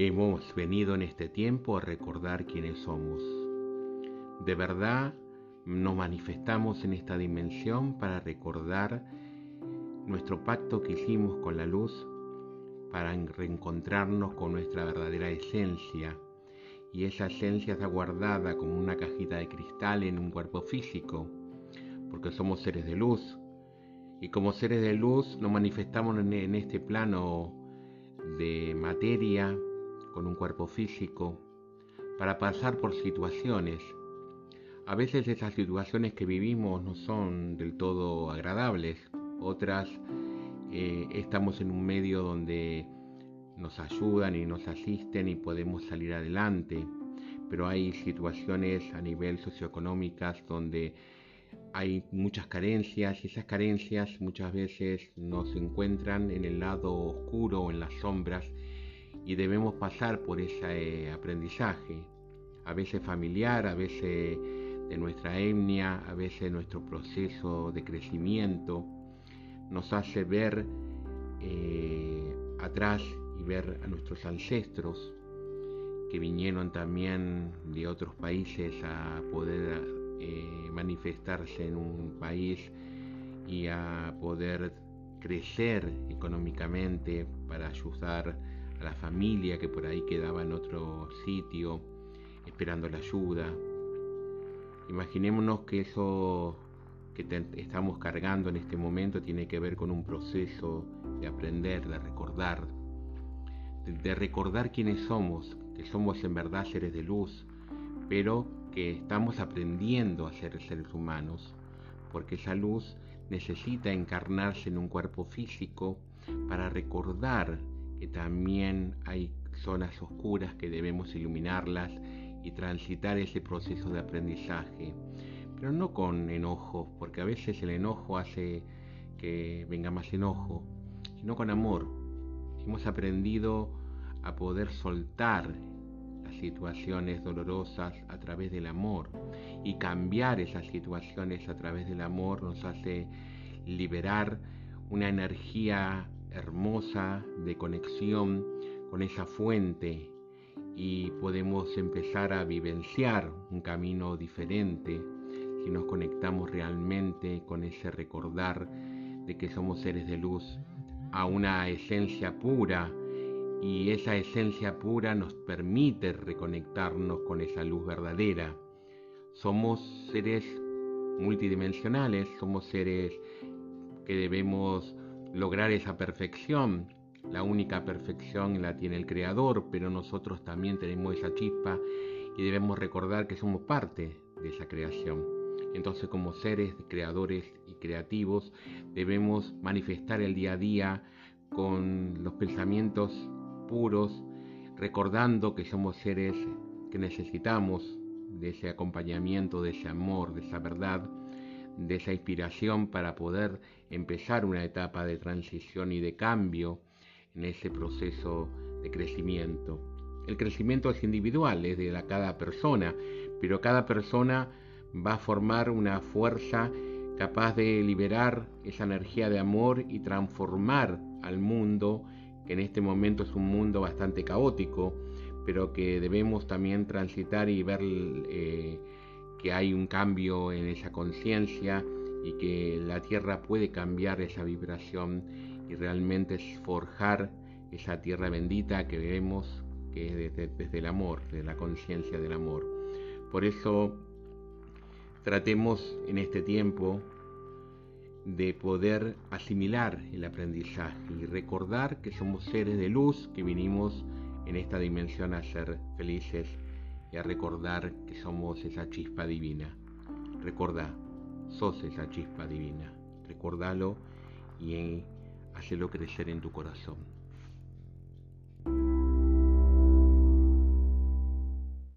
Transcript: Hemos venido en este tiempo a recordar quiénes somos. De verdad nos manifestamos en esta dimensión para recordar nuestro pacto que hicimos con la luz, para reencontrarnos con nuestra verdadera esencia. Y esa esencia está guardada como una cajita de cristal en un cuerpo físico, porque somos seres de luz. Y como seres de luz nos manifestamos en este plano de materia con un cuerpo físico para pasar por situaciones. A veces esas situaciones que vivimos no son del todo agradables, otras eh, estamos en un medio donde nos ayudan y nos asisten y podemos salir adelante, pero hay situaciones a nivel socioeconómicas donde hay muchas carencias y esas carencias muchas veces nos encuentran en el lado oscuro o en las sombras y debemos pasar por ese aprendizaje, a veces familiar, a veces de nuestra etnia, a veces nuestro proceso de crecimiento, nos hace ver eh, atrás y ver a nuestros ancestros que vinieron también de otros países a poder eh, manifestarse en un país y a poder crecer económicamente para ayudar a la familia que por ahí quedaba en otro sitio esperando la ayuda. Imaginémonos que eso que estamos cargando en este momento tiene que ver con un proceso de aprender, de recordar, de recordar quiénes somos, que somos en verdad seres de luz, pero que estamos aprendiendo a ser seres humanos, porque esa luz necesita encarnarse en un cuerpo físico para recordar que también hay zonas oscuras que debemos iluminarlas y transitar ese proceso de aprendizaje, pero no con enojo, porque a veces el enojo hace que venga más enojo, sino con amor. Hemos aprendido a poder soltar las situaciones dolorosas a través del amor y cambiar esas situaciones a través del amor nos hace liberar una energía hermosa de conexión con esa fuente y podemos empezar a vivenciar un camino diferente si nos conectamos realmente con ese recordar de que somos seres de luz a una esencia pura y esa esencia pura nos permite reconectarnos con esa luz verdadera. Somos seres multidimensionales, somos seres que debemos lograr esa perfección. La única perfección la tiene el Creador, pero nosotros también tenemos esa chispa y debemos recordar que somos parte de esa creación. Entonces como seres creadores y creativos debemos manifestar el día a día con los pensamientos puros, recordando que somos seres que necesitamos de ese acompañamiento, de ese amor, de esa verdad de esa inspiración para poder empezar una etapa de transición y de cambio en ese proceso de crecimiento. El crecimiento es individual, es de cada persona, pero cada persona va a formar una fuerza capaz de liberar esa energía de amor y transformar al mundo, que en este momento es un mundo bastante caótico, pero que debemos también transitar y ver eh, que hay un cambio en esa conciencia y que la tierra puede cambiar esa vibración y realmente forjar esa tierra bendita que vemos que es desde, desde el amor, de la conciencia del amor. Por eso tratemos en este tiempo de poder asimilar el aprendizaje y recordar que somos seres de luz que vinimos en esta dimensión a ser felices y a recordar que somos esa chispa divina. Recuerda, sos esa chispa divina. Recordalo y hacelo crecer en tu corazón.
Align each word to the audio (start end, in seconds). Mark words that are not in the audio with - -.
Hemos 0.00 0.54
venido 0.54 0.94
en 0.94 1.02
este 1.02 1.28
tiempo 1.28 1.76
a 1.76 1.80
recordar 1.80 2.46
quiénes 2.46 2.78
somos. 2.78 3.20
De 4.46 4.54
verdad 4.54 5.12
nos 5.66 5.96
manifestamos 5.96 6.84
en 6.84 6.92
esta 6.92 7.18
dimensión 7.18 7.98
para 7.98 8.20
recordar 8.20 9.02
nuestro 10.06 10.44
pacto 10.44 10.84
que 10.84 10.92
hicimos 10.92 11.34
con 11.38 11.56
la 11.56 11.66
luz, 11.66 12.06
para 12.92 13.12
reencontrarnos 13.12 14.34
con 14.34 14.52
nuestra 14.52 14.84
verdadera 14.84 15.30
esencia. 15.30 16.16
Y 16.92 17.02
esa 17.02 17.26
esencia 17.26 17.72
está 17.72 17.86
guardada 17.86 18.56
como 18.56 18.78
una 18.78 18.96
cajita 18.96 19.38
de 19.38 19.48
cristal 19.48 20.04
en 20.04 20.20
un 20.20 20.30
cuerpo 20.30 20.62
físico, 20.62 21.28
porque 22.08 22.30
somos 22.30 22.60
seres 22.60 22.86
de 22.86 22.94
luz. 22.94 23.36
Y 24.20 24.28
como 24.28 24.52
seres 24.52 24.80
de 24.80 24.92
luz 24.92 25.36
nos 25.40 25.50
manifestamos 25.50 26.16
en 26.16 26.54
este 26.54 26.78
plano 26.78 27.52
de 28.38 28.76
materia 28.76 29.58
con 30.12 30.26
un 30.26 30.34
cuerpo 30.34 30.66
físico 30.66 31.38
para 32.18 32.38
pasar 32.38 32.78
por 32.78 32.94
situaciones. 32.94 33.80
A 34.86 34.94
veces 34.94 35.28
esas 35.28 35.54
situaciones 35.54 36.14
que 36.14 36.26
vivimos 36.26 36.82
no 36.82 36.94
son 36.94 37.56
del 37.56 37.76
todo 37.76 38.30
agradables, 38.30 38.98
otras 39.40 39.88
eh, 40.72 41.06
estamos 41.12 41.60
en 41.60 41.70
un 41.70 41.84
medio 41.84 42.22
donde 42.22 42.86
nos 43.56 43.78
ayudan 43.78 44.36
y 44.36 44.46
nos 44.46 44.66
asisten 44.68 45.28
y 45.28 45.36
podemos 45.36 45.84
salir 45.84 46.12
adelante, 46.14 46.84
pero 47.50 47.66
hay 47.66 47.92
situaciones 47.92 48.82
a 48.94 49.00
nivel 49.00 49.38
socioeconómicas 49.38 50.42
donde 50.46 50.94
hay 51.72 52.04
muchas 52.12 52.46
carencias 52.46 53.24
y 53.24 53.28
esas 53.28 53.44
carencias 53.44 54.20
muchas 54.20 54.52
veces 54.52 55.10
nos 55.16 55.54
encuentran 55.54 56.30
en 56.30 56.44
el 56.44 56.60
lado 56.60 56.94
oscuro 56.94 57.62
o 57.62 57.70
en 57.70 57.80
las 57.80 57.92
sombras 57.94 58.44
y 59.28 59.36
debemos 59.36 59.74
pasar 59.74 60.20
por 60.20 60.40
ese 60.40 61.12
aprendizaje, 61.12 62.02
a 62.64 62.72
veces 62.72 63.02
familiar, 63.02 63.66
a 63.66 63.74
veces 63.74 64.38
de 64.88 64.96
nuestra 64.96 65.38
etnia, 65.38 66.02
a 66.08 66.14
veces 66.14 66.50
nuestro 66.50 66.80
proceso 66.80 67.70
de 67.70 67.84
crecimiento, 67.84 68.86
nos 69.70 69.92
hace 69.92 70.24
ver 70.24 70.64
eh, 71.42 72.34
atrás 72.58 73.02
y 73.38 73.42
ver 73.42 73.78
a 73.84 73.86
nuestros 73.86 74.24
ancestros 74.24 75.12
que 76.10 76.18
vinieron 76.18 76.72
también 76.72 77.52
de 77.66 77.86
otros 77.86 78.14
países 78.14 78.82
a 78.82 79.20
poder 79.30 79.86
eh, 80.20 80.70
manifestarse 80.72 81.66
en 81.66 81.76
un 81.76 82.16
país 82.18 82.72
y 83.46 83.66
a 83.66 84.14
poder 84.22 84.72
crecer 85.20 85.92
económicamente 86.08 87.26
para 87.46 87.68
ayudar 87.68 88.57
a 88.80 88.84
la 88.84 88.94
familia 88.94 89.58
que 89.58 89.68
por 89.68 89.86
ahí 89.86 90.02
quedaba 90.02 90.42
en 90.42 90.52
otro 90.52 91.08
sitio 91.24 91.80
esperando 92.46 92.88
la 92.88 92.98
ayuda. 92.98 93.46
Imaginémonos 94.88 95.60
que 95.60 95.80
eso 95.80 96.56
que 97.14 97.26
estamos 97.56 97.98
cargando 97.98 98.48
en 98.48 98.56
este 98.56 98.76
momento 98.76 99.20
tiene 99.22 99.48
que 99.48 99.58
ver 99.58 99.74
con 99.74 99.90
un 99.90 100.04
proceso 100.04 100.84
de 101.20 101.26
aprender, 101.26 101.86
de 101.88 101.98
recordar, 101.98 102.66
de 103.86 104.14
recordar 104.14 104.70
quiénes 104.70 105.00
somos, 105.06 105.56
que 105.74 105.84
somos 105.86 106.22
en 106.22 106.34
verdad 106.34 106.64
seres 106.64 106.92
de 106.92 107.02
luz, 107.02 107.44
pero 108.08 108.46
que 108.72 108.92
estamos 108.92 109.40
aprendiendo 109.40 110.26
a 110.26 110.32
ser 110.32 110.62
seres 110.62 110.94
humanos, 110.94 111.52
porque 112.12 112.36
esa 112.36 112.54
luz 112.54 112.96
necesita 113.30 113.90
encarnarse 113.90 114.68
en 114.68 114.78
un 114.78 114.88
cuerpo 114.88 115.24
físico 115.24 115.98
para 116.48 116.68
recordar 116.68 117.58
que 117.98 118.06
también 118.08 118.94
hay 119.04 119.30
zonas 119.54 120.00
oscuras 120.00 120.54
que 120.54 120.70
debemos 120.70 121.14
iluminarlas 121.14 121.90
y 122.44 122.52
transitar 122.52 123.18
ese 123.18 123.40
proceso 123.40 123.90
de 123.90 123.98
aprendizaje, 123.98 124.94
pero 125.56 125.72
no 125.72 125.92
con 125.92 126.30
enojo, 126.30 126.94
porque 126.98 127.20
a 127.20 127.24
veces 127.24 127.60
el 127.62 127.70
enojo 127.70 128.16
hace 128.16 128.62
que 129.18 129.66
venga 129.68 129.90
más 129.90 130.12
enojo, 130.12 130.62
sino 131.18 131.34
con 131.34 131.50
amor. 131.50 131.88
Hemos 132.64 132.86
aprendido 132.86 133.70
a 134.22 134.36
poder 134.36 134.70
soltar 134.70 135.52
las 136.22 136.34
situaciones 136.36 137.22
dolorosas 137.24 137.94
a 138.08 138.18
través 138.18 138.52
del 138.52 138.66
amor 138.66 139.10
y 139.64 139.78
cambiar 139.78 140.40
esas 140.40 140.66
situaciones 140.66 141.48
a 141.48 141.56
través 141.56 141.88
del 141.88 142.00
amor 142.00 142.42
nos 142.42 142.64
hace 142.64 143.08
liberar 143.66 144.38
una 144.90 145.08
energía 145.08 146.08
hermosa 146.32 147.24
de 147.44 147.56
conexión 147.56 148.44
con 148.90 149.02
esa 149.02 149.26
fuente 149.26 150.10
y 150.76 151.10
podemos 151.20 151.76
empezar 151.76 152.32
a 152.32 152.44
vivenciar 152.44 153.32
un 153.50 153.60
camino 153.60 154.16
diferente 154.16 155.02
si 155.64 155.70
nos 155.70 155.84
conectamos 155.84 156.50
realmente 156.50 157.42
con 157.46 157.64
ese 157.64 157.90
recordar 157.90 158.68
de 159.26 159.36
que 159.36 159.50
somos 159.50 159.80
seres 159.80 160.06
de 160.06 160.16
luz 160.16 160.58
a 161.12 161.24
una 161.24 161.68
esencia 161.68 162.38
pura 162.38 162.92
y 163.60 163.90
esa 163.90 164.14
esencia 164.16 164.78
pura 164.78 165.14
nos 165.14 165.34
permite 165.34 166.12
reconectarnos 166.12 167.20
con 167.26 167.40
esa 167.40 167.64
luz 167.64 167.84
verdadera. 167.84 168.54
Somos 169.34 169.80
seres 170.12 170.44
multidimensionales, 171.18 172.28
somos 172.38 172.64
seres 172.66 173.12
que 174.06 174.14
debemos 174.14 174.94
lograr 175.34 175.70
esa 175.70 175.96
perfección. 175.96 176.88
La 177.30 177.42
única 177.42 177.84
perfección 177.84 178.60
la 178.62 178.76
tiene 178.76 178.96
el 178.96 179.06
Creador, 179.06 179.66
pero 179.70 179.90
nosotros 179.90 180.44
también 180.44 180.78
tenemos 180.78 181.16
esa 181.16 181.34
chispa 181.34 181.78
y 182.36 182.44
debemos 182.44 182.78
recordar 182.78 183.26
que 183.26 183.36
somos 183.36 183.62
parte 183.62 184.16
de 184.42 184.48
esa 184.48 184.66
creación. 184.66 185.24
Entonces 185.74 186.08
como 186.08 186.32
seres 186.32 186.74
creadores 186.88 187.44
y 187.66 187.74
creativos 187.74 188.52
debemos 188.94 189.52
manifestar 189.62 190.20
el 190.20 190.34
día 190.34 190.52
a 190.52 190.56
día 190.56 191.02
con 191.50 192.22
los 192.22 192.34
pensamientos 192.34 193.12
puros, 193.68 194.22
recordando 194.76 195.54
que 195.54 195.64
somos 195.64 195.96
seres 195.96 196.34
que 196.90 196.98
necesitamos 196.98 197.98
de 198.30 198.50
ese 198.50 198.68
acompañamiento, 198.68 199.62
de 199.62 199.70
ese 199.70 199.88
amor, 199.88 200.34
de 200.34 200.46
esa 200.46 200.58
verdad 200.58 201.08
de 201.78 201.96
esa 201.96 202.12
inspiración 202.12 202.88
para 202.88 203.14
poder 203.14 203.60
empezar 203.90 204.44
una 204.44 204.64
etapa 204.64 205.04
de 205.04 205.16
transición 205.16 205.92
y 205.92 206.00
de 206.00 206.16
cambio 206.16 206.80
en 207.34 207.44
ese 207.44 207.70
proceso 207.70 208.48
de 208.82 208.90
crecimiento. 208.90 209.80
El 210.26 210.36
crecimiento 210.36 210.90
es 210.90 211.02
individual, 211.02 211.64
es 211.64 211.78
de 211.78 212.04
cada 212.06 212.36
persona, 212.36 212.94
pero 213.40 213.60
cada 213.60 213.86
persona 213.86 214.48
va 214.94 215.14
a 215.14 215.18
formar 215.18 215.70
una 215.70 216.00
fuerza 216.00 216.70
capaz 217.16 217.56
de 217.56 217.82
liberar 217.82 218.48
esa 218.64 218.84
energía 218.84 219.30
de 219.30 219.38
amor 219.38 219.84
y 219.88 220.00
transformar 220.00 221.00
al 221.22 221.38
mundo, 221.38 222.04
que 222.46 222.52
en 222.52 222.60
este 222.60 222.80
momento 222.80 223.22
es 223.22 223.34
un 223.34 223.46
mundo 223.46 223.80
bastante 223.80 224.22
caótico, 224.22 224.94
pero 225.46 225.72
que 225.72 225.98
debemos 226.00 226.46
también 226.46 226.86
transitar 226.86 227.48
y 227.48 227.62
ver 227.62 227.80
eh, 227.82 228.78
que 229.42 229.52
hay 229.52 229.72
un 229.72 229.86
cambio 229.86 230.52
en 230.52 230.66
esa 230.66 230.90
conciencia 230.90 231.84
y 232.24 232.32
que 232.32 232.80
la 232.84 233.00
tierra 233.00 233.42
puede 233.42 233.70
cambiar 233.70 234.20
esa 234.20 234.44
vibración 234.44 235.22
y 235.68 235.74
realmente 235.74 236.38
forjar 236.64 237.30
esa 237.70 238.00
tierra 238.00 238.30
bendita 238.30 238.88
que 238.88 238.98
vemos 238.98 239.62
que 239.92 240.08
es 240.08 240.16
desde, 240.16 240.48
desde 240.48 240.78
el 240.78 240.86
amor, 240.86 241.22
de 241.30 241.42
la 241.44 241.56
conciencia 241.56 242.18
del 242.18 242.32
amor. 242.32 242.64
Por 243.30 243.44
eso 243.44 243.94
tratemos 245.22 245.96
en 246.08 246.18
este 246.18 246.42
tiempo 246.42 247.00
de 248.24 248.52
poder 248.52 249.16
asimilar 249.30 250.02
el 250.12 250.24
aprendizaje 250.24 250.98
y 251.18 251.26
recordar 251.26 252.00
que 252.02 252.12
somos 252.12 252.44
seres 252.44 252.78
de 252.78 252.88
luz 252.88 253.28
que 253.34 253.42
vinimos 253.42 254.04
en 254.46 254.56
esta 254.56 254.78
dimensión 254.78 255.34
a 255.34 255.42
ser 255.42 255.78
felices 255.96 256.46
y 257.12 257.16
a 257.16 257.22
recordar 257.22 257.92
que 258.06 258.20
somos 258.20 258.64
esa 258.64 258.88
chispa 258.90 259.26
divina. 259.26 259.74
Recuerda, 260.42 260.94
sos 261.48 261.82
esa 261.82 262.08
chispa 262.10 262.46
divina. 262.46 262.92
Recordalo 263.26 263.96
y 264.60 265.02
hacelo 265.54 265.90
crecer 265.90 266.28
en 266.28 266.40
tu 266.40 266.52
corazón. 266.52 267.17